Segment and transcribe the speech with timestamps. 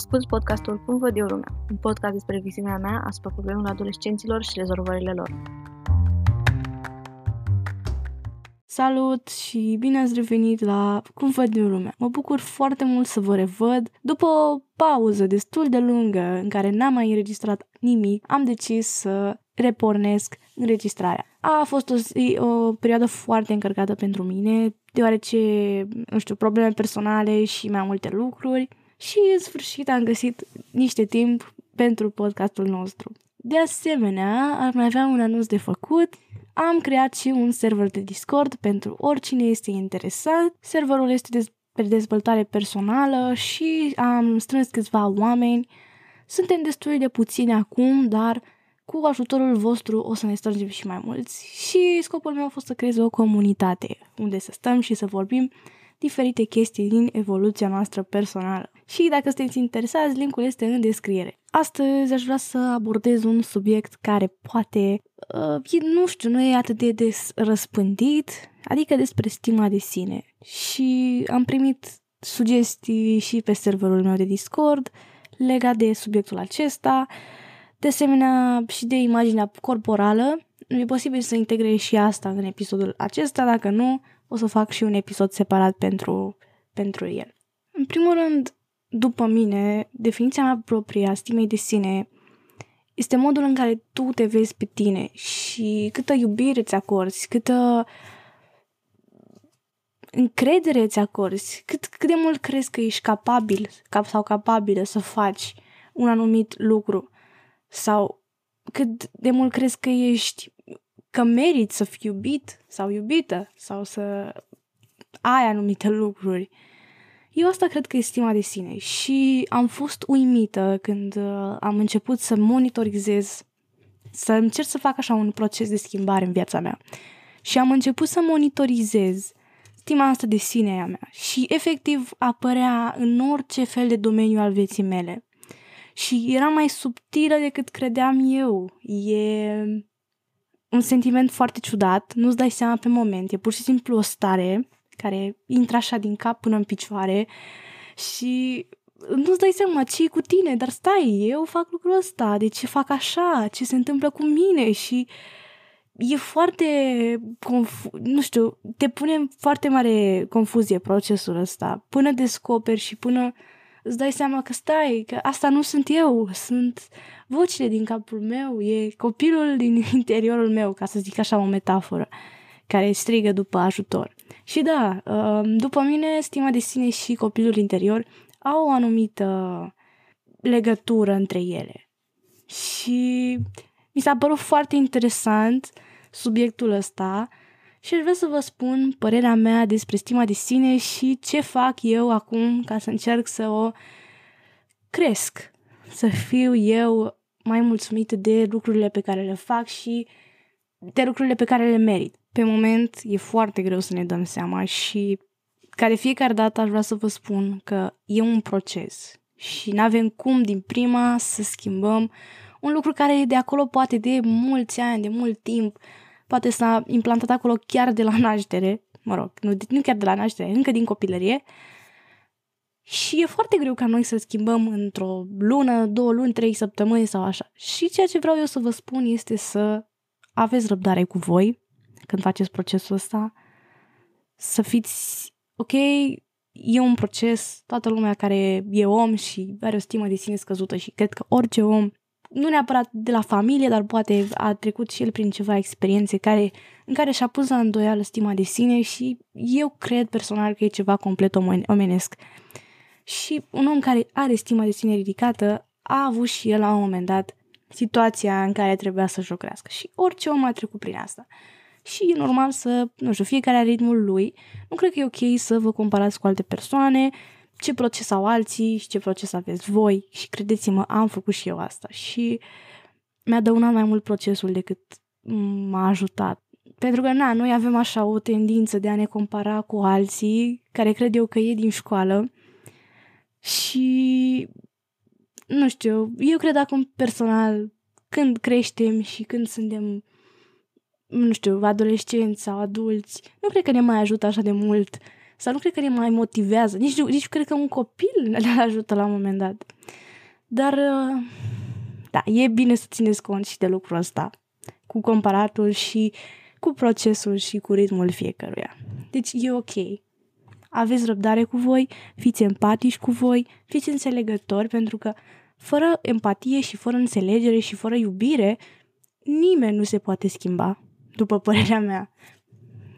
[0.00, 4.50] Ascult podcastul Cum văd eu lumea, un podcast despre viziunea mea asupra problemelor adolescenților și
[4.54, 5.42] rezolvările lor.
[8.64, 11.94] Salut și bine ați revenit la Cum văd eu lumea.
[11.98, 13.90] Mă bucur foarte mult să vă revăd.
[14.00, 19.40] După o pauză destul de lungă în care n-am mai înregistrat nimic, am decis să
[19.54, 21.24] repornesc înregistrarea.
[21.40, 25.38] A fost o, zi, o perioadă foarte încărcată pentru mine, deoarece,
[26.10, 28.68] nu știu, probleme personale și mai multe lucruri
[29.00, 33.12] și în sfârșit am găsit niște timp pentru podcastul nostru.
[33.36, 36.14] De asemenea, ar mai avea un anunț de făcut.
[36.52, 40.54] Am creat și un server de Discord pentru oricine este interesat.
[40.60, 45.68] Serverul este despre dezvoltare personală și am strâns câțiva oameni.
[46.26, 48.42] Suntem destul de puțini acum, dar
[48.84, 51.46] cu ajutorul vostru o să ne strângem și mai mulți.
[51.68, 55.50] Și scopul meu a fost să creez o comunitate unde să stăm și să vorbim
[56.00, 58.70] diferite chestii din evoluția noastră personală.
[58.86, 61.40] Și dacă sunteți interesați, linkul este în descriere.
[61.50, 65.02] Astăzi aș vrea să abordez un subiect care poate,
[65.34, 68.30] uh, nu știu, nu e atât de des răspândit,
[68.64, 70.22] adică despre stima de sine.
[70.44, 71.86] Și am primit
[72.20, 74.90] sugestii și pe serverul meu de Discord
[75.36, 77.06] legat de subiectul acesta,
[77.78, 80.38] de asemenea și de imaginea corporală.
[80.68, 84.00] E posibil să integrez și asta în episodul acesta, dacă nu,
[84.32, 86.36] o să fac și un episod separat pentru,
[86.72, 87.34] pentru el.
[87.70, 88.54] În primul rând,
[88.88, 92.08] după mine, definiția mea proprie a stimei de sine
[92.94, 97.86] este modul în care tu te vezi pe tine și câtă iubire îți acorzi, câtă
[100.10, 104.98] încredere îți acorzi, cât, cât de mult crezi că ești capabil cap, sau capabilă să
[104.98, 105.54] faci
[105.92, 107.10] un anumit lucru
[107.68, 108.24] sau
[108.72, 110.54] cât de mult crezi că ești
[111.10, 114.32] că meriți să fii iubit sau iubită sau să
[115.20, 116.48] ai anumite lucruri.
[117.32, 121.78] Eu asta cred că e stima de sine și am fost uimită când uh, am
[121.78, 123.42] început să monitorizez,
[124.10, 126.78] să încerc să fac așa un proces de schimbare în viața mea.
[127.42, 129.32] Și am început să monitorizez
[129.76, 134.52] stima asta de sine a mea și efectiv apărea în orice fel de domeniu al
[134.52, 135.24] vieții mele.
[135.94, 138.78] Și era mai subtilă decât credeam eu.
[138.82, 139.64] E
[140.70, 144.68] un sentiment foarte ciudat, nu-ți dai seama pe moment, e pur și simplu o stare
[144.96, 147.28] care intră așa din cap până în picioare
[148.12, 148.66] și
[149.08, 152.66] nu-ți dai seama ce e cu tine, dar stai, eu fac lucrul ăsta, de ce
[152.66, 155.06] fac așa, ce se întâmplă cu mine și
[155.92, 156.64] e foarte,
[157.38, 163.32] confu- nu știu, te pune în foarte mare confuzie procesul ăsta, până descoperi și până
[163.82, 166.88] îți dai seama că stai, că asta nu sunt eu, sunt
[167.26, 172.08] vocile din capul meu, e copilul din interiorul meu, ca să zic așa o metaforă,
[172.66, 174.14] care strigă după ajutor.
[174.44, 178.04] Și da, um, după mine, stima de sine și copilul interior
[178.38, 179.74] au o anumită
[180.40, 181.90] legătură între ele.
[182.46, 183.38] Și
[183.92, 185.70] mi s-a părut foarte interesant
[186.10, 187.28] subiectul ăsta
[187.80, 191.82] și aș vrea să vă spun părerea mea despre stima de sine și ce fac
[191.82, 193.70] eu acum ca să încerc să o
[194.90, 195.50] cresc,
[195.88, 200.06] să fiu eu mai mulțumită de lucrurile pe care le fac și
[200.78, 202.16] de lucrurile pe care le merit.
[202.32, 205.18] Pe moment e foarte greu să ne dăm seama și
[205.70, 209.82] ca de fiecare dată aș vrea să vă spun că e un proces și nu
[209.82, 212.10] avem cum din prima să schimbăm
[212.60, 215.78] un lucru care e de acolo poate de mulți ani, de mult timp,
[216.30, 220.14] poate s-a implantat acolo chiar de la naștere, mă rog, nu, nu chiar de la
[220.14, 221.42] naștere, încă din copilărie,
[222.82, 227.22] și e foarte greu ca noi să schimbăm într-o lună, două luni, trei săptămâni sau
[227.22, 227.50] așa.
[227.52, 229.86] Și ceea ce vreau eu să vă spun este să
[230.32, 231.62] aveți răbdare cu voi
[232.06, 233.32] când faceți procesul ăsta,
[234.36, 235.72] să fiți, ok,
[236.52, 240.76] e un proces, toată lumea care e om și are o stimă de sine scăzută
[240.76, 241.90] și cred că orice om
[242.30, 246.50] nu neapărat de la familie, dar poate a trecut și el prin ceva experiențe care,
[246.84, 250.68] în care și-a pus la îndoială stima de sine și eu cred personal că e
[250.68, 251.34] ceva complet
[251.66, 252.14] omenesc.
[253.04, 256.80] Și un om care are stima de sine ridicată a avut și el la un
[256.80, 257.36] moment dat
[257.68, 259.68] situația în care trebuia să-și o crească.
[259.72, 261.26] Și orice om a trecut prin asta.
[261.82, 264.34] Și e normal să, nu știu, fiecare are ritmul lui.
[264.68, 267.08] Nu cred că e ok să vă comparați cu alte persoane,
[267.60, 271.58] ce proces au alții și ce proces aveți voi și credeți-mă, am făcut și eu
[271.58, 272.40] asta și
[273.24, 274.78] mi-a dăunat mai mult procesul decât
[275.70, 276.42] m-a ajutat.
[276.78, 280.92] Pentru că, na, noi avem așa o tendință de a ne compara cu alții, care
[280.92, 282.32] cred eu că e din școală
[283.38, 284.48] și,
[285.46, 287.72] nu știu, eu cred acum personal,
[288.08, 290.04] când creștem și când suntem,
[291.06, 294.98] nu știu, adolescenți sau adulți, nu cred că ne mai ajută așa de mult
[295.40, 296.76] sau nu cred că ne mai motivează.
[296.76, 299.64] Nici, nici cred că un copil le ajută la un moment dat.
[300.46, 301.22] Dar, uh,
[302.10, 304.30] da, e bine să țineți cont și de lucrul ăsta,
[304.86, 306.12] cu comparatul și
[306.58, 308.76] cu procesul și cu ritmul fiecăruia.
[309.10, 309.72] Deci e ok.
[310.68, 315.12] Aveți răbdare cu voi, fiți empatici cu voi, fiți înțelegători, pentru că
[315.56, 318.58] fără empatie și fără înțelegere și fără iubire,
[319.24, 320.82] nimeni nu se poate schimba,
[321.16, 322.12] după părerea mea.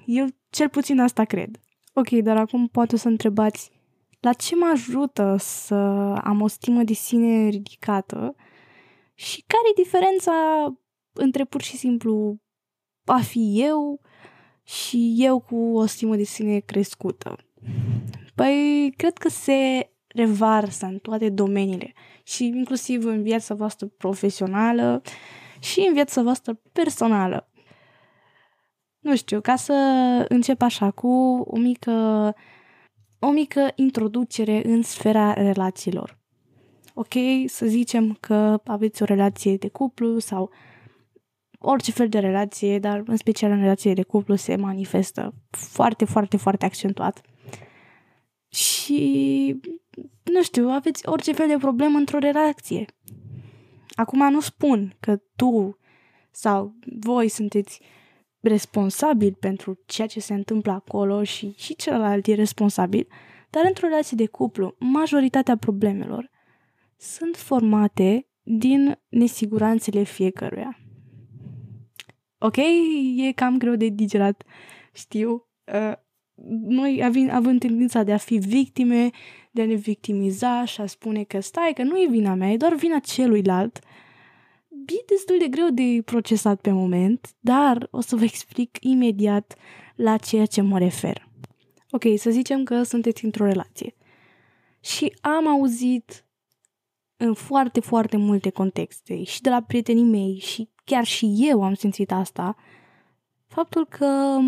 [0.06, 1.61] Eu cel puțin asta cred.
[1.93, 3.71] Ok, dar acum poate să întrebați
[4.21, 5.75] la ce mă ajută să
[6.25, 8.35] am o stimă de sine ridicată
[9.15, 10.33] și care e diferența
[11.12, 12.37] între pur și simplu
[13.05, 14.00] a fi eu
[14.62, 17.37] și eu cu o stimă de sine crescută.
[18.35, 21.93] Păi, cred că se revarsă în toate domeniile
[22.23, 25.03] și inclusiv în viața voastră profesională
[25.59, 27.51] și în viața voastră personală.
[29.02, 29.72] Nu știu, ca să
[30.28, 31.08] încep așa cu
[31.44, 32.34] o mică,
[33.19, 36.19] o mică introducere în sfera relațiilor.
[36.94, 37.12] Ok,
[37.46, 40.50] să zicem că aveți o relație de cuplu sau
[41.58, 46.37] orice fel de relație, dar în special în relație de cuplu se manifestă foarte, foarte,
[46.37, 47.20] foarte accentuat.
[48.49, 49.60] Și,
[50.22, 52.84] nu știu, aveți orice fel de problemă într-o relație.
[53.94, 55.78] Acum nu spun că tu
[56.31, 57.81] sau voi sunteți
[58.43, 63.06] responsabil pentru ceea ce se întâmplă acolo și, și celălalt e responsabil,
[63.50, 66.31] dar într-o relație de cuplu, majoritatea problemelor
[66.97, 70.79] sunt formate din nesiguranțele fiecăruia.
[72.39, 72.56] Ok,
[73.17, 74.43] e cam greu de digerat,
[74.93, 75.47] știu.
[75.65, 75.93] Uh,
[76.69, 79.11] noi având, având tendința de a fi victime,
[79.50, 82.56] de a ne victimiza și a spune că stai, că nu e vina mea, e
[82.56, 83.79] doar vina celuilalt,
[84.87, 89.55] e destul de greu de procesat pe moment, dar o să vă explic imediat
[89.94, 91.31] la ceea ce mă refer.
[91.90, 93.94] Ok, să zicem că sunteți într-o relație
[94.81, 96.26] și am auzit
[97.17, 101.75] în foarte, foarte multe contexte și de la prietenii mei și chiar și eu am
[101.75, 102.56] simțit asta,
[103.46, 104.38] faptul că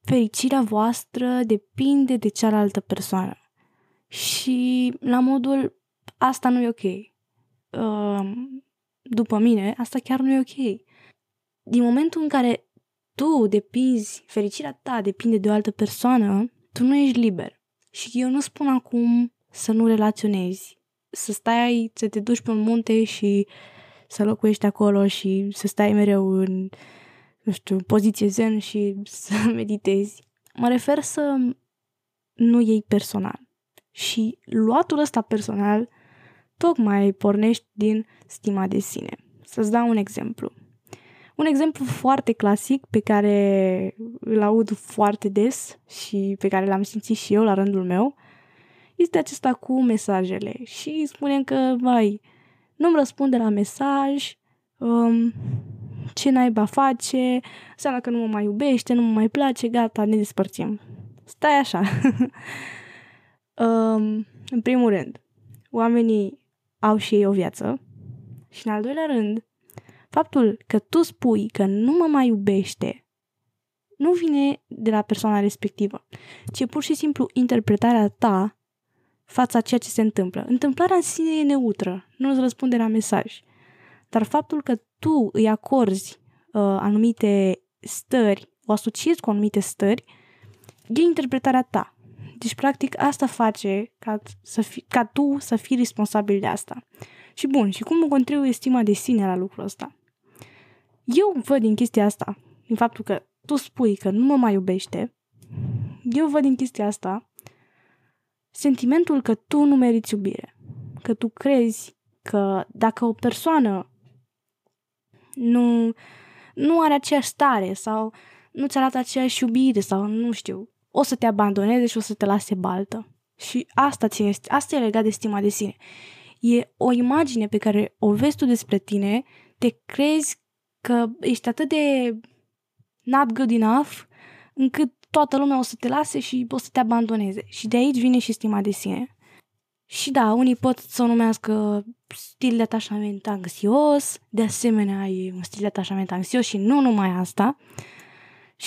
[0.00, 3.38] fericirea voastră depinde de cealaltă persoană.
[4.06, 5.82] Și la modul,
[6.18, 7.13] asta nu e ok.
[7.76, 8.32] Uh,
[9.02, 10.80] după mine, asta chiar nu e ok.
[11.62, 12.68] Din momentul în care
[13.14, 17.60] tu depinzi, fericirea ta depinde de o altă persoană, tu nu ești liber.
[17.90, 20.78] Și eu nu spun acum să nu relaționezi,
[21.10, 23.46] să stai, să te duci pe un munte și
[24.08, 26.68] să locuiești acolo și să stai mereu în,
[27.42, 30.22] nu știu, poziție zen și să meditezi.
[30.54, 31.36] Mă refer să
[32.32, 33.40] nu iei personal.
[33.90, 35.88] Și luatul ăsta personal
[36.64, 39.16] tocmai pornești din stima de sine.
[39.42, 40.52] Să-ți dau un exemplu.
[41.34, 47.16] Un exemplu foarte clasic pe care îl aud foarte des și pe care l-am simțit
[47.16, 48.14] și eu la rândul meu
[48.94, 52.20] este acesta cu mesajele și spunem că, vai,
[52.76, 54.36] nu-mi răspunde la mesaj,
[54.76, 55.32] um,
[56.14, 57.40] ce naiba face,
[57.72, 60.80] înseamnă că nu mă mai iubește, nu mă mai place, gata, ne despărțim.
[61.24, 61.80] Stai așa.
[63.66, 65.20] um, în primul rând,
[65.70, 66.42] oamenii
[66.86, 67.80] au și ei o viață
[68.50, 69.44] și în al doilea rând,
[70.08, 73.04] faptul că tu spui că nu mă mai iubește
[73.96, 76.06] nu vine de la persoana respectivă,
[76.52, 78.58] ci pur și simplu interpretarea ta
[79.24, 80.44] fața ceea ce se întâmplă.
[80.48, 83.40] Întâmplarea în sine e neutră, nu îți răspunde la mesaj.
[84.08, 86.18] Dar faptul că tu îi acorzi
[86.52, 90.04] uh, anumite stări, o asociezi cu anumite stări,
[90.88, 91.93] e interpretarea ta.
[92.44, 96.86] Deci, practic, asta face ca, să fi, ca tu să fii responsabil de asta.
[97.34, 99.96] Și bun, și cum contribuie estima de sine la lucrul ăsta?
[101.04, 105.14] Eu văd din chestia asta, din faptul că tu spui că nu mă mai iubește,
[106.02, 107.30] eu văd din chestia asta
[108.50, 110.56] sentimentul că tu nu meriți iubire.
[111.02, 113.90] Că tu crezi că dacă o persoană
[115.34, 115.92] nu,
[116.54, 118.12] nu are aceeași stare sau
[118.52, 122.14] nu ți arată aceeași iubire sau nu știu, o să te abandoneze și o să
[122.14, 123.08] te lase baltă.
[123.36, 125.76] Și asta, ține, asta e legat de stima de sine.
[126.40, 129.22] E o imagine pe care o vezi tu despre tine,
[129.58, 130.40] te crezi
[130.80, 132.14] că ești atât de
[133.00, 133.90] not good enough
[134.54, 137.42] încât toată lumea o să te lase și o să te abandoneze.
[137.46, 139.16] Și de aici vine și stima de sine.
[139.86, 141.84] Și da, unii pot să o numească
[142.16, 147.08] stil de atașament anxios, de asemenea e un stil de atașament anxios și nu numai
[147.08, 147.56] asta.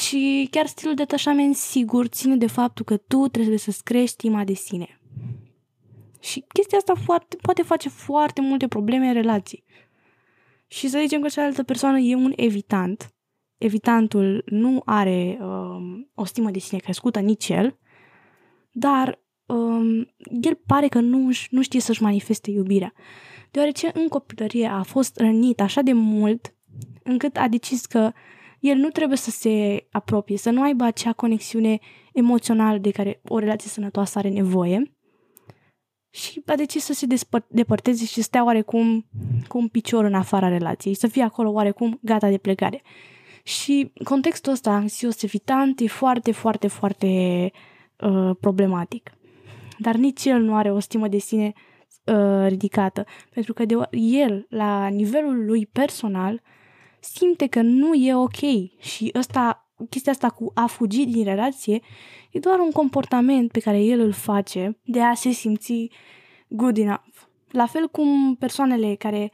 [0.05, 4.43] Și chiar stilul de atașament sigur ține de faptul că tu trebuie să-ți crești stima
[4.43, 4.99] de sine.
[6.19, 9.63] Și chestia asta foarte, poate face foarte multe probleme în relații.
[10.67, 13.11] Și să zicem că cealaltă persoană e un evitant
[13.57, 17.77] evitantul nu are um, o stimă de sine crescută, nici el,
[18.71, 22.93] dar um, el pare că nu, nu știe să-și manifeste iubirea.
[23.51, 26.55] Deoarece în copilărie a fost rănit așa de mult
[27.03, 28.11] încât a decis că
[28.69, 31.79] el nu trebuie să se apropie, să nu aibă acea conexiune
[32.13, 34.97] emoțională de care o relație sănătoasă are nevoie
[36.17, 37.07] și a decis să se
[37.47, 39.05] depărteze și să stea oarecum
[39.47, 42.81] cu un picior în afara relației, să fie acolo oarecum gata de plecare.
[43.43, 47.07] Și contextul ăsta anxios evitant e foarte, foarte, foarte
[47.97, 49.11] uh, problematic.
[49.77, 51.53] Dar nici el nu are o stimă de sine
[52.03, 56.41] uh, ridicată, pentru că de, el, la nivelul lui personal,
[56.99, 58.39] simte că nu e ok
[58.79, 61.81] și ăsta, chestia asta cu a fugi din relație
[62.31, 65.89] e doar un comportament pe care el îl face de a se simți
[66.47, 67.15] good enough.
[67.51, 69.31] La fel cum persoanele care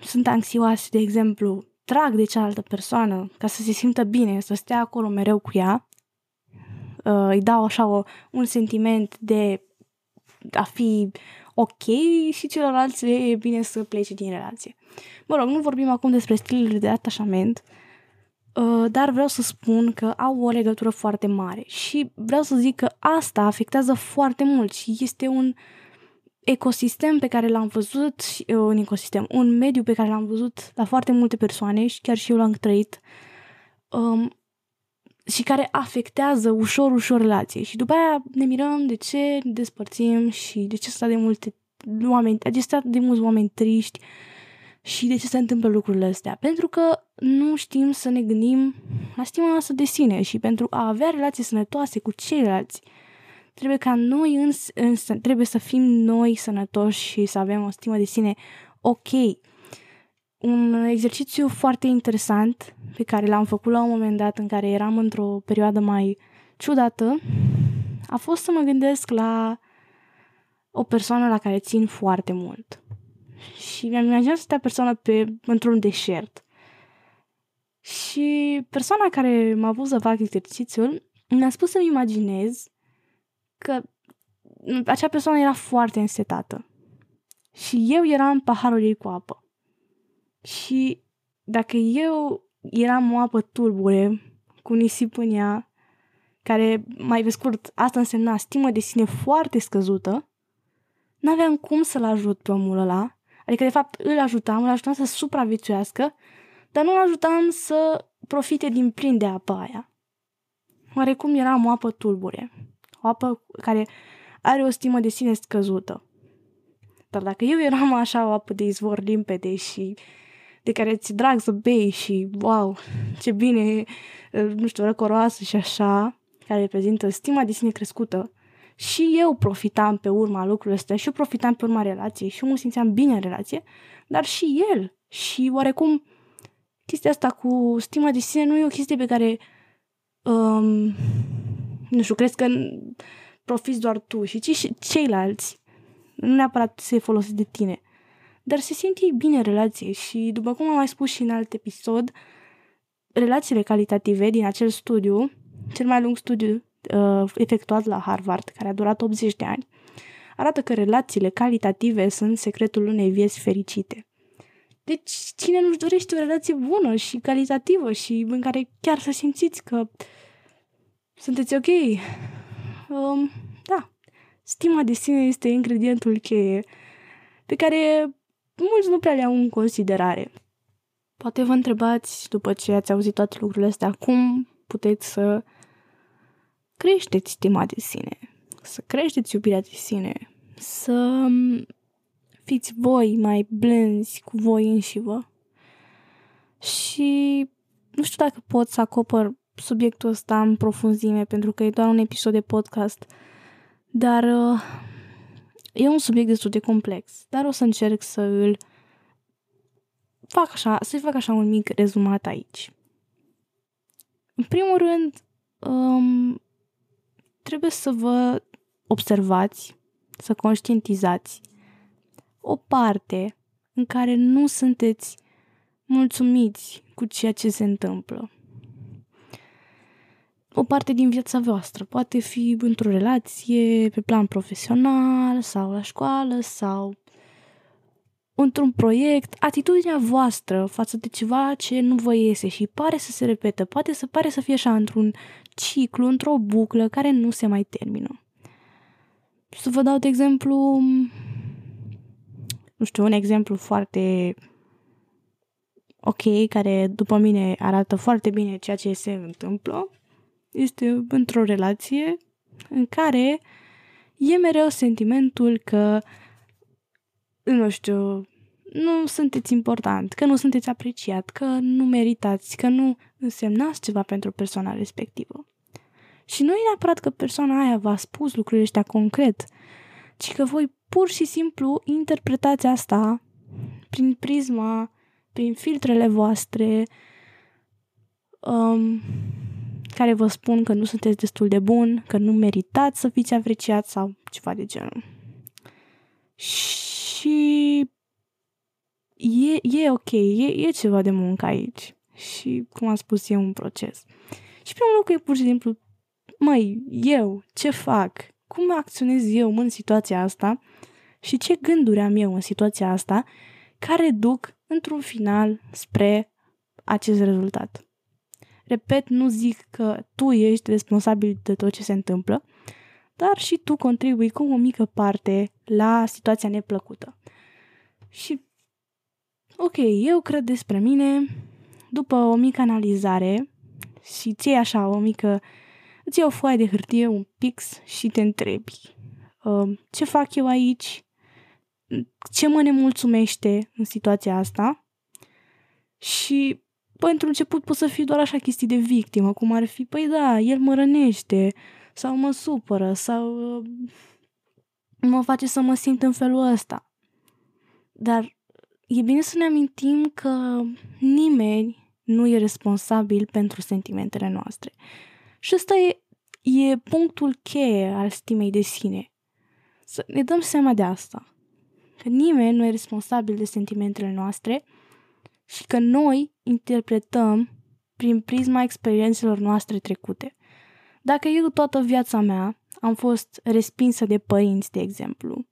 [0.00, 4.80] sunt anxioase, de exemplu, trag de cealaltă persoană ca să se simtă bine, să stea
[4.80, 5.88] acolo mereu cu ea,
[7.04, 9.62] uh, îi dau așa o, un sentiment de
[10.52, 11.10] a fi
[11.54, 11.82] ok
[12.30, 14.76] și celorlalți e bine să plece din relație.
[15.26, 17.62] Mă rog, nu vorbim acum despre stilurile de atașament,
[18.54, 22.76] uh, dar vreau să spun că au o legătură foarte mare și vreau să zic
[22.76, 25.54] că asta afectează foarte mult și este un
[26.40, 30.84] ecosistem pe care l-am văzut, uh, un ecosistem, un mediu pe care l-am văzut la
[30.84, 33.00] foarte multe persoane și chiar și eu l-am trăit
[33.88, 34.30] um,
[35.26, 37.62] și care afectează ușor, ușor relație.
[37.62, 41.54] Și după aia ne mirăm de ce ne despărțim și de ce sunt de multe
[42.08, 43.98] oameni, de ce de mulți oameni triști
[44.86, 46.36] și de ce se întâmplă lucrurile astea.
[46.40, 48.74] Pentru că nu știm să ne gândim
[49.16, 52.80] la stima noastră de sine și pentru a avea relații sănătoase cu ceilalți,
[53.54, 57.96] trebuie ca noi însă, însă trebuie să fim noi sănătoși și să avem o stimă
[57.96, 58.34] de sine
[58.80, 59.08] ok.
[60.38, 64.98] Un exercițiu foarte interesant pe care l-am făcut la un moment dat în care eram
[64.98, 66.18] într-o perioadă mai
[66.56, 67.20] ciudată
[68.06, 69.58] a fost să mă gândesc la
[70.70, 72.83] o persoană la care țin foarte mult.
[73.56, 76.44] Și mi-am imaginat să persoană pe, într-un deșert.
[77.80, 82.66] Și persoana care m-a pus să fac exercițiul mi-a spus să-mi imaginez
[83.58, 83.82] că
[84.86, 86.66] acea persoană era foarte însetată.
[87.52, 89.44] Și eu eram paharul ei cu apă.
[90.42, 91.02] Și
[91.42, 94.22] dacă eu eram o apă tulbure,
[94.62, 95.70] cu nisip în ea,
[96.42, 100.28] care, mai pe scurt, asta însemna stimă de sine foarte scăzută,
[101.18, 103.18] n-aveam cum să-l ajut pe omul ăla.
[103.46, 106.14] Adică, de fapt, îl ajutam, îl ajutam să supraviețuiască,
[106.72, 109.90] dar nu îl ajutam să profite din plin de apa aia.
[110.94, 112.52] Oarecum eram o apă tulbure.
[113.02, 113.86] O apă care
[114.42, 116.04] are o stimă de sine scăzută.
[117.10, 119.96] Dar dacă eu eram așa o apă de izvor limpede și
[120.62, 122.76] de care ți drag să bei și wow,
[123.20, 123.84] ce bine,
[124.32, 128.32] nu știu, răcoroasă și așa, care reprezintă stima de sine crescută,
[128.74, 132.50] și eu profitam pe urma lucrurilor astea și eu profitam pe urma relației și eu
[132.50, 133.62] mă simțeam bine în relație,
[134.06, 134.96] dar și el.
[135.08, 136.02] Și oarecum
[136.86, 139.38] chestia asta cu stima de sine nu e o chestie pe care
[140.22, 140.94] um,
[141.90, 142.46] nu știu, crezi că
[143.44, 145.62] profiți doar tu și ci și ceilalți.
[146.14, 147.80] Nu neapărat să folosi de tine.
[148.42, 151.30] Dar se simt ei bine în relație și, după cum am mai spus și în
[151.30, 152.10] alt episod,
[153.12, 155.30] relațiile calitative din acel studiu,
[155.74, 156.62] cel mai lung studiu uh,
[157.34, 159.66] efectuat la Harvard, care a durat 80 de ani,
[160.36, 164.06] arată că relațiile calitative sunt secretul unei vieți fericite.
[164.84, 169.64] Deci, cine nu-și dorește o relație bună și calitativă și în care chiar să simțiți
[169.64, 169.88] că
[171.14, 171.66] sunteți ok?
[172.88, 173.30] Um,
[173.64, 173.90] da,
[174.42, 176.64] stima de sine este ingredientul cheie
[177.46, 178.14] pe care
[178.56, 180.30] mulți nu prea le au în considerare.
[181.16, 185.44] Poate vă întrebați, după ce ați auzit toate lucrurile astea, cum puteți să
[186.76, 188.18] creșteți stima de sine,
[188.62, 190.12] să creșteți iubirea de sine,
[190.56, 191.26] să
[192.44, 195.20] fiți voi mai blânzi cu voi înși vă.
[196.60, 197.50] Și
[197.90, 201.98] nu știu dacă pot să acopăr subiectul ăsta în profunzime, pentru că e doar un
[201.98, 203.06] episod de podcast,
[203.90, 204.60] dar uh,
[205.72, 208.56] e un subiect destul de complex, dar o să încerc să îl
[210.28, 212.72] fac așa, să-i fac așa un mic rezumat aici.
[214.34, 215.14] În primul rând,
[215.58, 216.42] um,
[217.44, 218.42] trebuie să vă
[218.86, 219.76] observați,
[220.18, 221.40] să conștientizați
[222.40, 223.36] o parte
[223.74, 225.16] în care nu sunteți
[225.84, 228.30] mulțumiți cu ceea ce se întâmplă.
[230.54, 231.84] O parte din viața voastră.
[231.84, 236.94] Poate fi într-o relație, pe plan profesional, sau la școală, sau
[238.34, 243.24] într-un proiect, atitudinea voastră față de ceva ce nu vă iese și pare să se
[243.24, 245.14] repetă, poate să pare să fie așa într-un
[245.54, 248.20] ciclu, într-o buclă care nu se mai termină.
[249.48, 250.80] să vă dau de exemplu,
[252.76, 254.34] nu știu, un exemplu foarte
[256.00, 259.90] ok, care după mine arată foarte bine ceea ce se întâmplă,
[260.50, 262.16] este într-o relație
[262.68, 263.40] în care
[264.16, 266.00] e mereu sentimentul că,
[267.44, 268.26] nu știu,
[268.72, 274.30] nu sunteți important, că nu sunteți apreciat, că nu meritați, că nu însemnați ceva pentru
[274.30, 275.46] persoana respectivă.
[276.24, 279.44] Și nu e neapărat că persoana aia v-a spus lucrurile ăștia concret,
[280.16, 283.22] ci că voi pur și simplu interpretați asta
[283.90, 284.90] prin prisma,
[285.32, 286.82] prin filtrele voastre,
[288.40, 289.00] um,
[289.94, 293.90] care vă spun că nu sunteți destul de bun, că nu meritați să fiți apreciați
[293.90, 295.04] sau ceva de genul.
[296.34, 296.84] Și
[299.16, 301.96] e, e ok, e, e ceva de muncă aici.
[302.14, 304.04] Și, cum am spus, e un proces.
[304.66, 305.78] Și primul lucru e pur și simplu,
[306.38, 308.18] măi, eu, ce fac?
[308.46, 310.60] Cum acționez eu în situația asta?
[311.20, 313.24] Și ce gânduri am eu în situația asta
[313.78, 316.32] care duc într-un final spre
[316.84, 317.88] acest rezultat.
[318.64, 322.44] Repet, nu zic că tu ești responsabil de tot ce se întâmplă,
[323.16, 327.18] dar și tu contribui cu o mică parte la situația neplăcută.
[328.08, 328.44] Și,
[329.56, 331.26] ok, eu cred despre mine,
[331.90, 333.50] după o mică analizare
[334.02, 335.42] și ții așa o mică,
[336.04, 338.96] îți iei o foaie de hârtie, un pix și te întrebi
[339.44, 341.04] uh, ce fac eu aici,
[342.32, 344.86] ce mă nemulțumește în situația asta
[345.98, 346.62] și
[346.98, 350.38] pentru început pot să fie doar așa chestii de victimă, cum ar fi, păi da,
[350.38, 351.52] el mă rănește
[351.94, 353.66] sau mă supără sau uh,
[355.00, 356.90] mă face să mă simt în felul ăsta.
[357.92, 358.36] Dar
[358.86, 360.62] e bine să ne amintim că
[360.98, 364.72] nimeni nu e responsabil pentru sentimentele noastre.
[365.38, 366.02] Și ăsta e,
[366.70, 369.12] e punctul cheie al stimei de sine.
[369.84, 371.34] Să ne dăm seama de asta.
[372.02, 374.64] Că nimeni nu e responsabil de sentimentele noastre
[375.44, 377.48] și că noi interpretăm
[377.96, 380.36] prin prisma experiențelor noastre trecute.
[381.06, 385.46] Dacă eu toată viața mea am fost respinsă de părinți, de exemplu,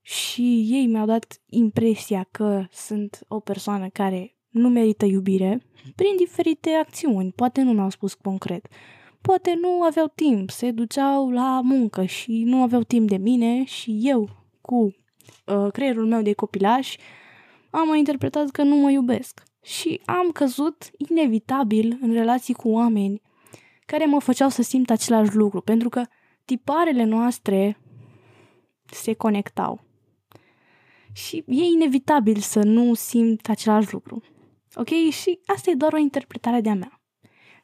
[0.00, 6.70] și ei mi-au dat impresia că sunt o persoană care nu merită iubire prin diferite
[6.70, 8.66] acțiuni, poate nu mi-au spus concret,
[9.20, 14.00] poate nu aveau timp, se duceau la muncă și nu aveau timp de mine și
[14.02, 14.28] eu,
[14.60, 16.96] cu uh, creierul meu de copilaș,
[17.70, 19.42] am mai interpretat că nu mă iubesc.
[19.62, 23.24] Și am căzut inevitabil în relații cu oameni
[23.86, 26.04] care mă făceau să simt același lucru, pentru că
[26.44, 27.80] tiparele noastre
[28.84, 29.84] se conectau.
[31.12, 34.22] Și e inevitabil să nu simt același lucru.
[34.74, 34.88] Ok?
[35.10, 37.00] Și asta e doar o interpretare de-a mea.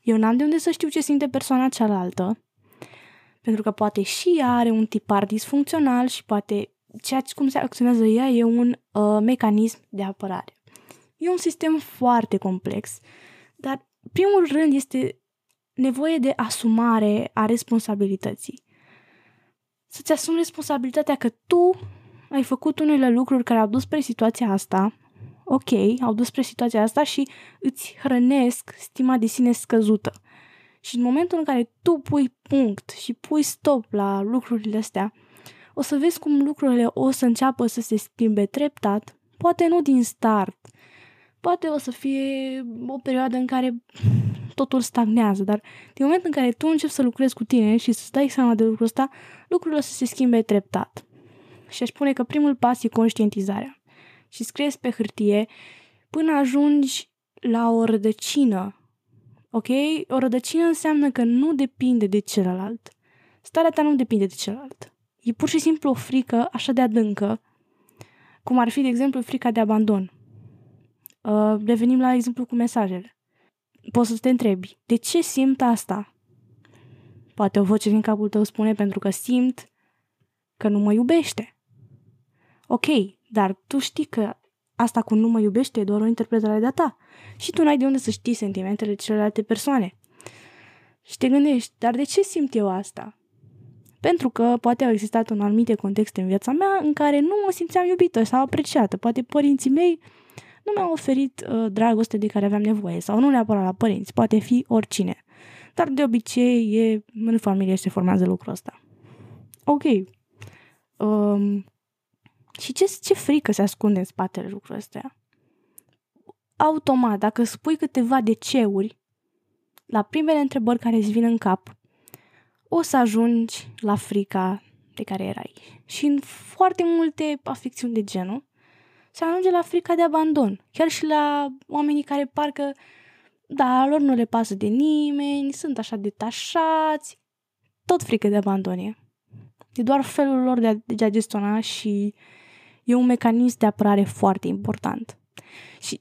[0.03, 2.45] Eu n-am de unde să știu ce simte persoana cealaltă,
[3.41, 7.59] pentru că poate și ea are un tipar disfuncțional și poate ceea ce cum se
[7.59, 10.59] acționează ea e un uh, mecanism de apărare.
[11.17, 12.99] E un sistem foarte complex,
[13.57, 15.22] dar primul rând este
[15.75, 18.65] nevoie de asumare a responsabilității.
[19.87, 21.81] Să-ți asumi responsabilitatea că tu
[22.31, 24.97] ai făcut unele lucruri care au dus spre situația asta,
[25.45, 27.29] ok, au dus spre situația asta și
[27.61, 30.13] îți hrănesc stima de sine scăzută.
[30.81, 35.13] Și în momentul în care tu pui punct și pui stop la lucrurile astea,
[35.75, 40.05] o să vezi cum lucrurile o să înceapă să se schimbe treptat, poate nu din
[40.05, 40.59] start,
[41.41, 43.75] poate o să fie o perioadă în care
[44.55, 45.62] totul stagnează, dar
[45.95, 48.65] din momentul în care tu începi să lucrezi cu tine și să-ți dai seama de
[48.65, 49.09] lucrul ăsta,
[49.49, 51.07] lucrurile o să se schimbe treptat.
[51.69, 53.83] Și aș spune că primul pas e conștientizarea.
[54.29, 55.47] Și scrieți pe hârtie
[56.11, 58.77] până ajungi la o rădăcină.
[59.51, 59.69] Ok?
[60.09, 62.88] O rădăcină înseamnă că nu depinde de celălalt.
[63.41, 64.93] Starea ta nu depinde de celălalt.
[65.21, 67.41] E pur și simplu o frică așa de adâncă,
[68.43, 70.11] cum ar fi, de exemplu, frica de abandon.
[71.23, 73.17] Uh, revenim la exemplu cu mesajele.
[73.90, 76.14] Poți să te întrebi, de ce simt asta?
[77.35, 79.71] Poate o voce din capul tău spune pentru că simt
[80.57, 81.57] că nu mă iubește.
[82.66, 82.87] Ok,
[83.31, 84.37] dar tu știi că
[84.77, 86.97] asta cu nu mă iubește e doar o interpretare de-a ta.
[87.37, 89.97] Și tu n-ai de unde să știi sentimentele celelalte persoane.
[91.03, 93.18] Și te gândești, dar de ce simt eu asta?
[94.01, 97.53] Pentru că poate au existat în anumite contexte în viața mea în care nu mă
[97.53, 98.97] simțeam iubită sau apreciată.
[98.97, 99.99] Poate părinții mei
[100.62, 104.38] nu mi-au oferit uh, dragoste de care aveam nevoie sau nu neapărat la părinți, poate
[104.38, 105.25] fi oricine.
[105.75, 108.81] Dar de obicei e, în familie se formează lucrul ăsta.
[109.64, 109.83] Ok.
[110.96, 111.64] Um,
[112.61, 115.16] și ce, ce frică se ascunde în spatele lucrurilor astea?
[116.57, 118.98] Automat, dacă spui câteva deceuri
[119.87, 121.77] la primele întrebări care îți vin în cap,
[122.68, 124.62] o să ajungi la frica
[124.94, 125.53] de care erai.
[125.85, 128.44] Și în foarte multe afecțiuni de genul
[129.12, 130.61] se ajunge la frica de abandon.
[130.70, 132.72] Chiar și la oamenii care parcă,
[133.46, 137.18] da, lor nu le pasă de nimeni, sunt așa detașați,
[137.85, 138.96] tot frică de abandon e.
[139.75, 142.14] E doar felul lor de a, de a gestiona și
[142.85, 145.18] e un mecanism de apărare foarte important.
[145.81, 146.01] Și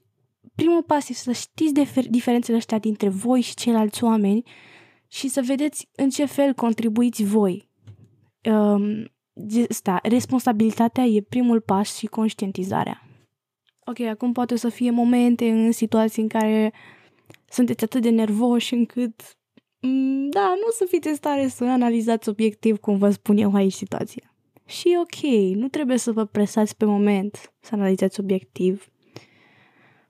[0.54, 4.42] primul pas e să știți de diferențele astea dintre voi și ceilalți oameni
[5.08, 7.70] și să vedeți în ce fel contribuiți voi.
[8.44, 9.10] Um,
[9.68, 13.02] sta, responsabilitatea e primul pas și conștientizarea.
[13.84, 16.72] Ok, acum poate să fie momente în situații în care
[17.48, 19.36] sunteți atât de nervoși încât
[19.80, 23.72] mm, da, nu să fiți în stare să analizați obiectiv cum vă spun eu aici
[23.72, 24.34] situația.
[24.66, 28.86] Și ok, nu trebuie să vă presați pe moment să analizați obiectiv.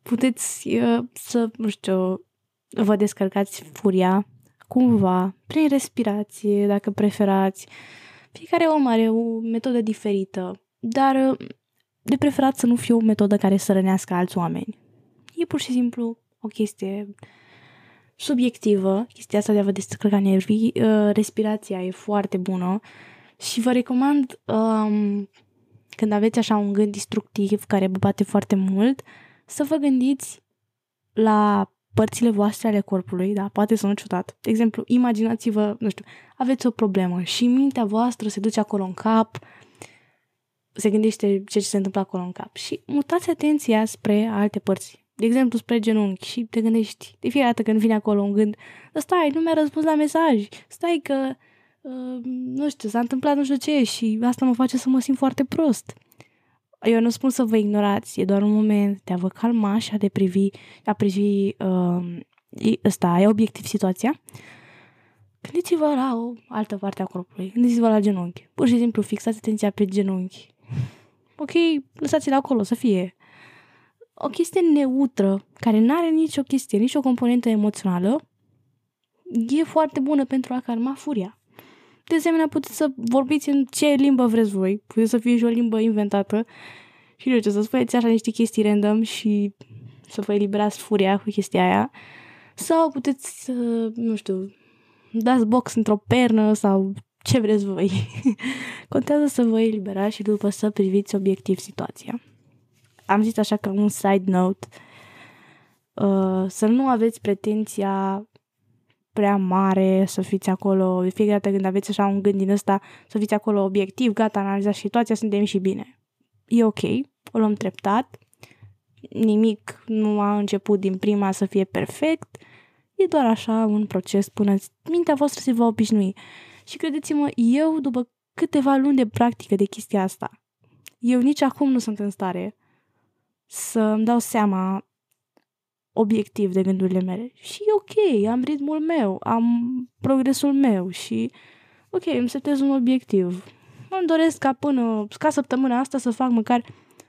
[0.02, 2.24] Puteți uh, să, nu știu,
[2.68, 4.26] vă descărcați furia
[4.68, 7.66] cumva, prin respirație, dacă preferați.
[8.33, 11.47] Fiecare om are o metodă diferită, dar uh,
[12.03, 14.79] de preferat să nu fie o metodă care să rănească alți oameni.
[15.35, 17.14] E pur și simplu o chestie
[18.16, 20.73] subiectivă, chestia asta de a vă descărca nervii.
[20.75, 22.81] Uh, respirația e foarte bună
[23.40, 25.29] și vă recomand um,
[25.97, 29.03] când aveți așa un gând destructiv care vă bate foarte mult,
[29.47, 30.42] să vă gândiți
[31.12, 34.37] la părțile voastre ale corpului, da, poate să nu ciudat.
[34.40, 36.05] De exemplu, imaginați-vă, nu știu,
[36.42, 39.38] aveți o problemă și mintea voastră se duce acolo în cap,
[40.72, 45.05] se gândește ce se întâmplă acolo în cap și mutați atenția spre alte părți.
[45.14, 48.57] De exemplu, spre genunchi și te gândești de fiecare dată când vine acolo un gând,
[48.94, 51.35] stai, nu mi-a răspuns la mesaj, stai că,
[51.81, 55.16] uh, nu știu, s-a întâmplat nu știu ce și asta mă face să mă simt
[55.16, 55.92] foarte prost.
[56.83, 59.94] Eu nu spun să vă ignorați, e doar un moment de a vă calma și
[59.94, 60.48] a de privi,
[60.85, 62.18] a privi uh,
[62.85, 64.20] ăsta, e obiectiv situația.
[65.42, 68.48] Gândiți-vă la o altă parte a corpului, gândiți-vă la genunchi.
[68.55, 70.55] Pur și simplu fixați atenția pe genunchi.
[71.37, 71.50] Ok,
[71.92, 73.16] lăsați-l acolo să fie.
[74.14, 78.20] O chestie neutră, care nu are nicio chestie, nicio componentă emoțională,
[79.48, 81.38] e foarte bună pentru a calma furia.
[82.05, 84.83] De asemenea, puteți să vorbiți în ce limbă vreți voi.
[84.87, 86.46] Puteți să fie și o limbă inventată.
[87.16, 89.55] Și nu știu, să spuneți așa niște chestii random și
[90.09, 91.90] să vă eliberați furia cu chestia aia.
[92.55, 93.52] Sau puteți să,
[93.94, 94.55] nu știu,
[95.12, 97.90] dați box într-o pernă sau ce vreți voi.
[98.88, 102.20] Contează să vă eliberați și după să priviți obiectiv situația.
[103.07, 104.66] Am zis așa ca un side note,
[105.94, 108.27] uh, să nu aveți pretenția
[109.12, 112.81] prea mare, să fiți acolo, de fiecare dată când aveți așa un gând din ăsta,
[113.09, 116.01] să fiți acolo obiectiv, gata, analizați situația, suntem și bine.
[116.46, 116.83] E ok,
[117.33, 118.18] o luăm treptat,
[119.11, 122.37] nimic nu a început din prima să fie perfect,
[123.02, 124.54] e doar așa un proces până
[124.90, 126.16] mintea voastră se va obișnui.
[126.66, 130.30] Și credeți-mă, eu după câteva luni de practică de chestia asta,
[130.98, 132.56] eu nici acum nu sunt în stare
[133.46, 134.86] să îmi dau seama
[135.92, 137.30] obiectiv de gândurile mele.
[137.34, 139.44] Și e ok, am ritmul meu, am
[140.00, 141.30] progresul meu și
[141.90, 143.44] ok, îmi setez un obiectiv.
[143.90, 146.64] Îmi doresc ca până, ca săptămâna asta să fac măcar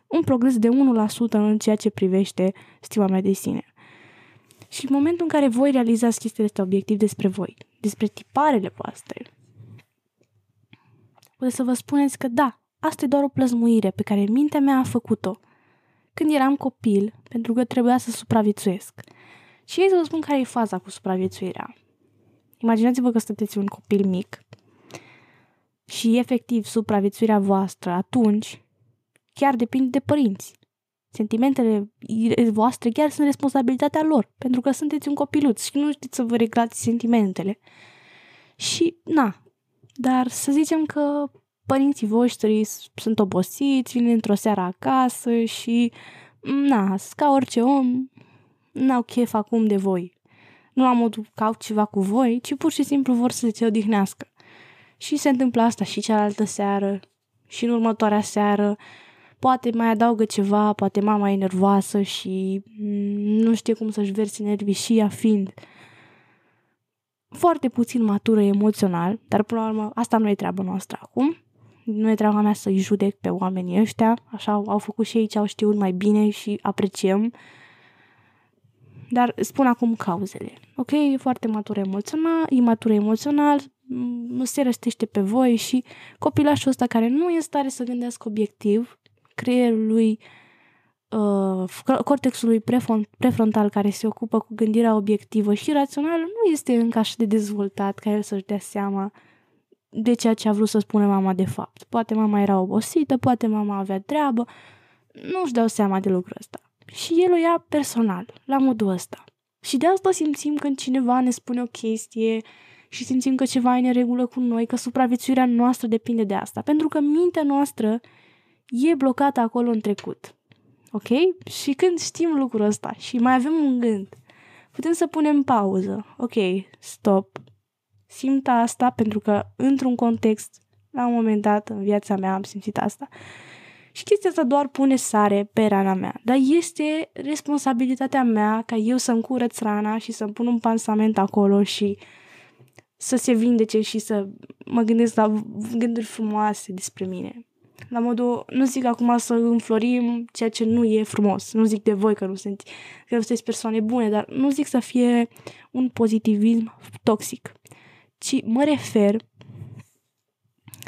[0.07, 0.71] un progres de 1%
[1.29, 3.72] în ceea ce privește stima mea de sine.
[4.73, 9.25] Și în momentul în care voi realizați chestiile astea obiectiv despre voi, despre tiparele voastre,
[11.37, 14.77] puteți să vă spuneți că da, asta e doar o plăzmuire pe care mintea mea
[14.77, 15.39] a făcut-o–
[16.13, 19.01] când eram copil, pentru că trebuia să supraviețuiesc.
[19.65, 21.75] Și ei să vă spun care e faza cu supraviețuirea.
[22.57, 24.39] Imaginați-vă că sunteți un copil mic
[25.85, 28.61] și efectiv supraviețuirea voastră atunci
[29.33, 30.53] chiar depinde de părinți.
[31.15, 31.91] Sentimentele
[32.51, 36.35] voastre chiar sunt responsabilitatea lor, pentru că sunteți un copiluț și nu știți să vă
[36.35, 37.59] reglați sentimentele.
[38.55, 39.35] Și, na,
[39.93, 41.31] dar să zicem că
[41.65, 42.61] părinții voștri
[42.95, 45.91] sunt obosiți, vin într-o seară acasă și,
[46.41, 48.09] na, ca orice om,
[48.71, 50.21] n-au chef acum de voi.
[50.73, 54.27] Nu am modul caut ceva cu voi, ci pur și simplu vor să se odihnească.
[54.97, 56.99] Și se întâmplă asta și cealaltă seară,
[57.47, 58.77] și în următoarea seară,
[59.43, 62.63] poate mai adaugă ceva, poate mama e nervoasă și
[63.17, 65.53] nu știe cum să-și verse nervii și ea fiind
[67.29, 71.37] foarte puțin matură emoțional, dar până la urmă asta nu e treaba noastră acum
[71.83, 75.37] nu e treaba mea să-i judec pe oamenii ăștia, așa au făcut și ei ce
[75.37, 77.33] au știut mai bine și apreciem.
[79.09, 80.53] Dar spun acum cauzele.
[80.75, 83.59] Ok, e foarte matur emoțional, imatur emoțional,
[84.27, 85.83] nu se răstește pe voi și
[86.19, 88.97] copilașul ăsta care nu e în stare să gândească obiectiv,
[89.35, 90.19] creierul lui,
[91.09, 92.63] uh, cortexul lui
[93.17, 97.99] prefrontal care se ocupă cu gândirea obiectivă și rațională nu este încă așa de dezvoltat
[97.99, 99.11] ca el să-și dea seama
[99.89, 101.83] de ceea ce a vrut să spună mama de fapt.
[101.83, 104.47] Poate mama era obosită, poate mama avea treabă,
[105.13, 106.61] nu-și dau seama de lucrul ăsta.
[106.85, 109.23] Și el o ia personal, la modul ăsta.
[109.59, 112.41] Și de asta simțim când cineva ne spune o chestie
[112.89, 116.61] și simțim că ceva e în regulă cu noi, că supraviețuirea noastră depinde de asta.
[116.61, 117.99] Pentru că mintea noastră
[118.69, 120.35] e blocată acolo în trecut.
[120.91, 121.07] Ok?
[121.49, 124.07] Și când știm lucrul ăsta și mai avem un gând,
[124.71, 126.15] putem să punem pauză.
[126.17, 126.33] Ok,
[126.79, 127.41] stop.
[128.07, 132.77] Simt asta pentru că într-un context, la un moment dat în viața mea am simțit
[132.77, 133.07] asta.
[133.91, 136.19] Și chestia asta doar pune sare pe rana mea.
[136.23, 141.63] Dar este responsabilitatea mea ca eu să-mi curăț rana și să-mi pun un pansament acolo
[141.63, 141.97] și
[142.97, 144.27] să se vindece și să
[144.65, 145.43] mă gândesc la
[145.77, 147.45] gânduri frumoase despre mine.
[147.89, 151.53] La modul, nu zic acum să înflorim ceea ce nu e frumos.
[151.53, 152.61] Nu zic de voi că nu, sunt,
[153.07, 155.27] că nu sunteți persoane bune, dar nu zic să fie
[155.71, 157.51] un pozitivism toxic.
[158.17, 159.15] Ci mă refer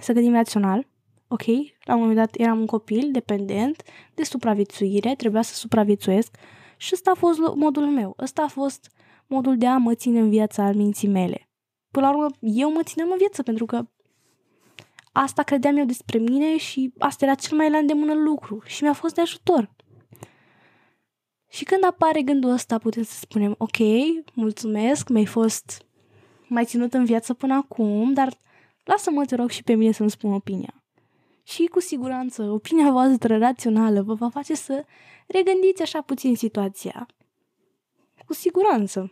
[0.01, 0.87] să gândim rațional,
[1.27, 1.45] ok?
[1.83, 6.37] La un moment dat eram un copil dependent de supraviețuire, trebuia să supraviețuiesc
[6.77, 8.15] și ăsta a fost modul meu.
[8.19, 8.91] Ăsta a fost
[9.27, 11.49] modul de a mă ține în viața al minții mele.
[11.91, 13.87] Până la urmă, eu mă țineam în viață pentru că
[15.17, 18.93] asta credeam eu despre mine și asta era cel mai la îndemână lucru și mi-a
[18.93, 19.75] fost de ajutor.
[21.49, 23.77] Și când apare gândul ăsta, putem să spunem, ok,
[24.33, 25.85] mulțumesc, mi-ai fost
[26.47, 28.37] mai ținut în viață până acum, dar
[28.83, 30.83] lasă-mă, te rog, și pe mine să-mi spun opinia.
[31.43, 34.85] Și cu siguranță, opinia voastră rațională vă va face să
[35.27, 37.07] regândiți așa puțin situația.
[38.25, 39.11] Cu siguranță.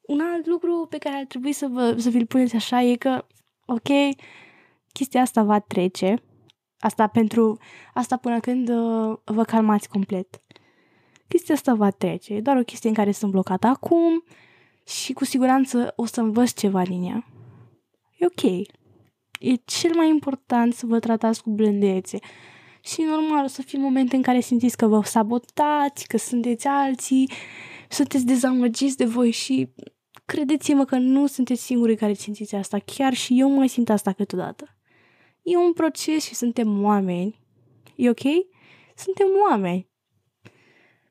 [0.00, 3.26] Un alt lucru pe care ar trebui să, vă, să vi-l puneți așa e că,
[3.66, 3.88] ok,
[4.92, 6.22] chestia asta va trece.
[6.78, 7.58] Asta pentru,
[7.94, 10.42] asta până când uh, vă calmați complet.
[11.28, 12.34] Chestia asta va trece.
[12.34, 14.24] E doar o chestie în care sunt blocată acum
[14.86, 17.26] și cu siguranță o să învăț ceva din ea.
[18.18, 18.66] E ok.
[19.40, 22.18] E cel mai important să vă tratați cu blândețe.
[22.84, 27.30] Și normal, o să fie momente în care simțiți că vă sabotați, că sunteți alții,
[27.88, 29.72] sunteți dezamăgiți de voi și
[30.24, 32.78] credeți-mă că nu sunteți singurii care simțiți asta.
[32.78, 34.76] Chiar și eu mai simt asta câteodată.
[35.42, 37.40] E un proces și suntem oameni.
[37.96, 38.22] E ok?
[38.94, 39.90] Suntem oameni.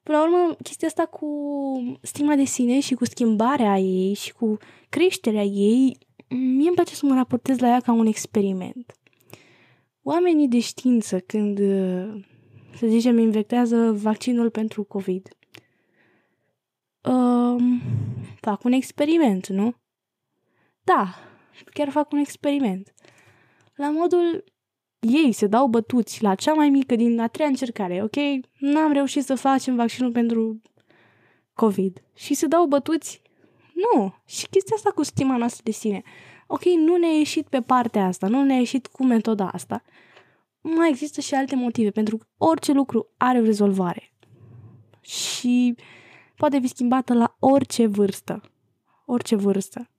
[0.03, 1.27] Până la urmă, chestia asta cu
[2.01, 4.57] stima de sine și cu schimbarea ei și cu
[4.89, 5.97] creșterea ei,
[6.29, 8.93] mie îmi place să mă raportez la ea ca un experiment.
[10.03, 11.57] Oamenii de știință, când,
[12.75, 15.27] să zicem, inventează vaccinul pentru COVID,
[17.01, 17.81] um,
[18.39, 19.73] fac un experiment, nu?
[20.83, 21.15] Da,
[21.73, 22.93] chiar fac un experiment
[23.81, 24.43] la modul
[24.99, 28.15] ei se dau bătuți la cea mai mică din a treia încercare, ok?
[28.59, 30.61] N-am reușit să facem vaccinul pentru
[31.53, 32.03] COVID.
[32.15, 33.21] Și se dau bătuți?
[33.73, 34.13] Nu.
[34.25, 36.01] Și chestia asta cu stima noastră de sine.
[36.47, 39.83] Ok, nu ne-a ieșit pe partea asta, nu ne-a ieșit cu metoda asta.
[40.61, 44.13] Mai există și alte motive, pentru că orice lucru are o rezolvare.
[45.01, 45.75] Și
[46.35, 48.41] poate fi schimbată la orice vârstă.
[49.05, 49.89] Orice vârstă.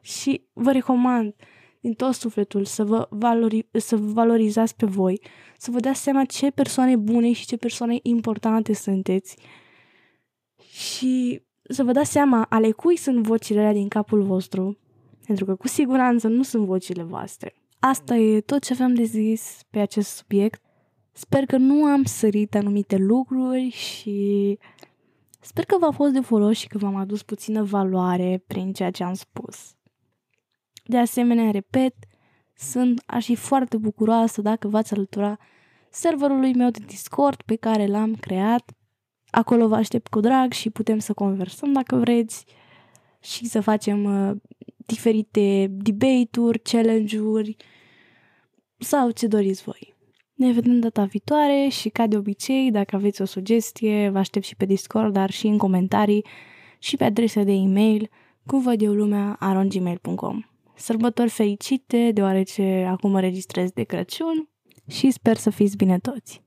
[0.00, 1.34] Și vă recomand
[1.82, 5.20] din tot sufletul să vă, valori, să vă valorizați pe voi,
[5.58, 9.36] să vă dați seama ce persoane bune și ce persoane importante sunteți
[10.70, 14.78] și să vă dați seama ale cui sunt vocile alea din capul vostru,
[15.26, 17.54] pentru că cu siguranță nu sunt vocile voastre.
[17.78, 20.62] Asta e tot ce aveam de zis pe acest subiect.
[21.12, 24.58] Sper că nu am sărit anumite lucruri și
[25.40, 29.04] sper că v-a fost de folos și că v-am adus puțină valoare prin ceea ce
[29.04, 29.74] am spus.
[30.82, 31.94] De asemenea, repet,
[32.56, 35.38] sunt, aș fi foarte bucuroasă dacă v-ați alătura
[35.90, 38.72] serverului meu de Discord pe care l-am creat.
[39.30, 42.44] Acolo vă aștept cu drag și putem să conversăm dacă vreți
[43.20, 44.36] și să facem uh,
[44.86, 47.56] diferite debate-uri, challenge-uri
[48.78, 49.94] sau ce doriți voi.
[50.34, 54.56] Ne vedem data viitoare și ca de obicei, dacă aveți o sugestie, vă aștept și
[54.56, 56.26] pe Discord, dar și în comentarii
[56.78, 58.10] și pe adresa de e-mail
[58.46, 60.51] cum văd eu lumea arongmail.com.
[60.82, 64.48] Sărbători fericite, deoarece acum mă registrez de Crăciun
[64.88, 66.42] și sper să fiți bine toți!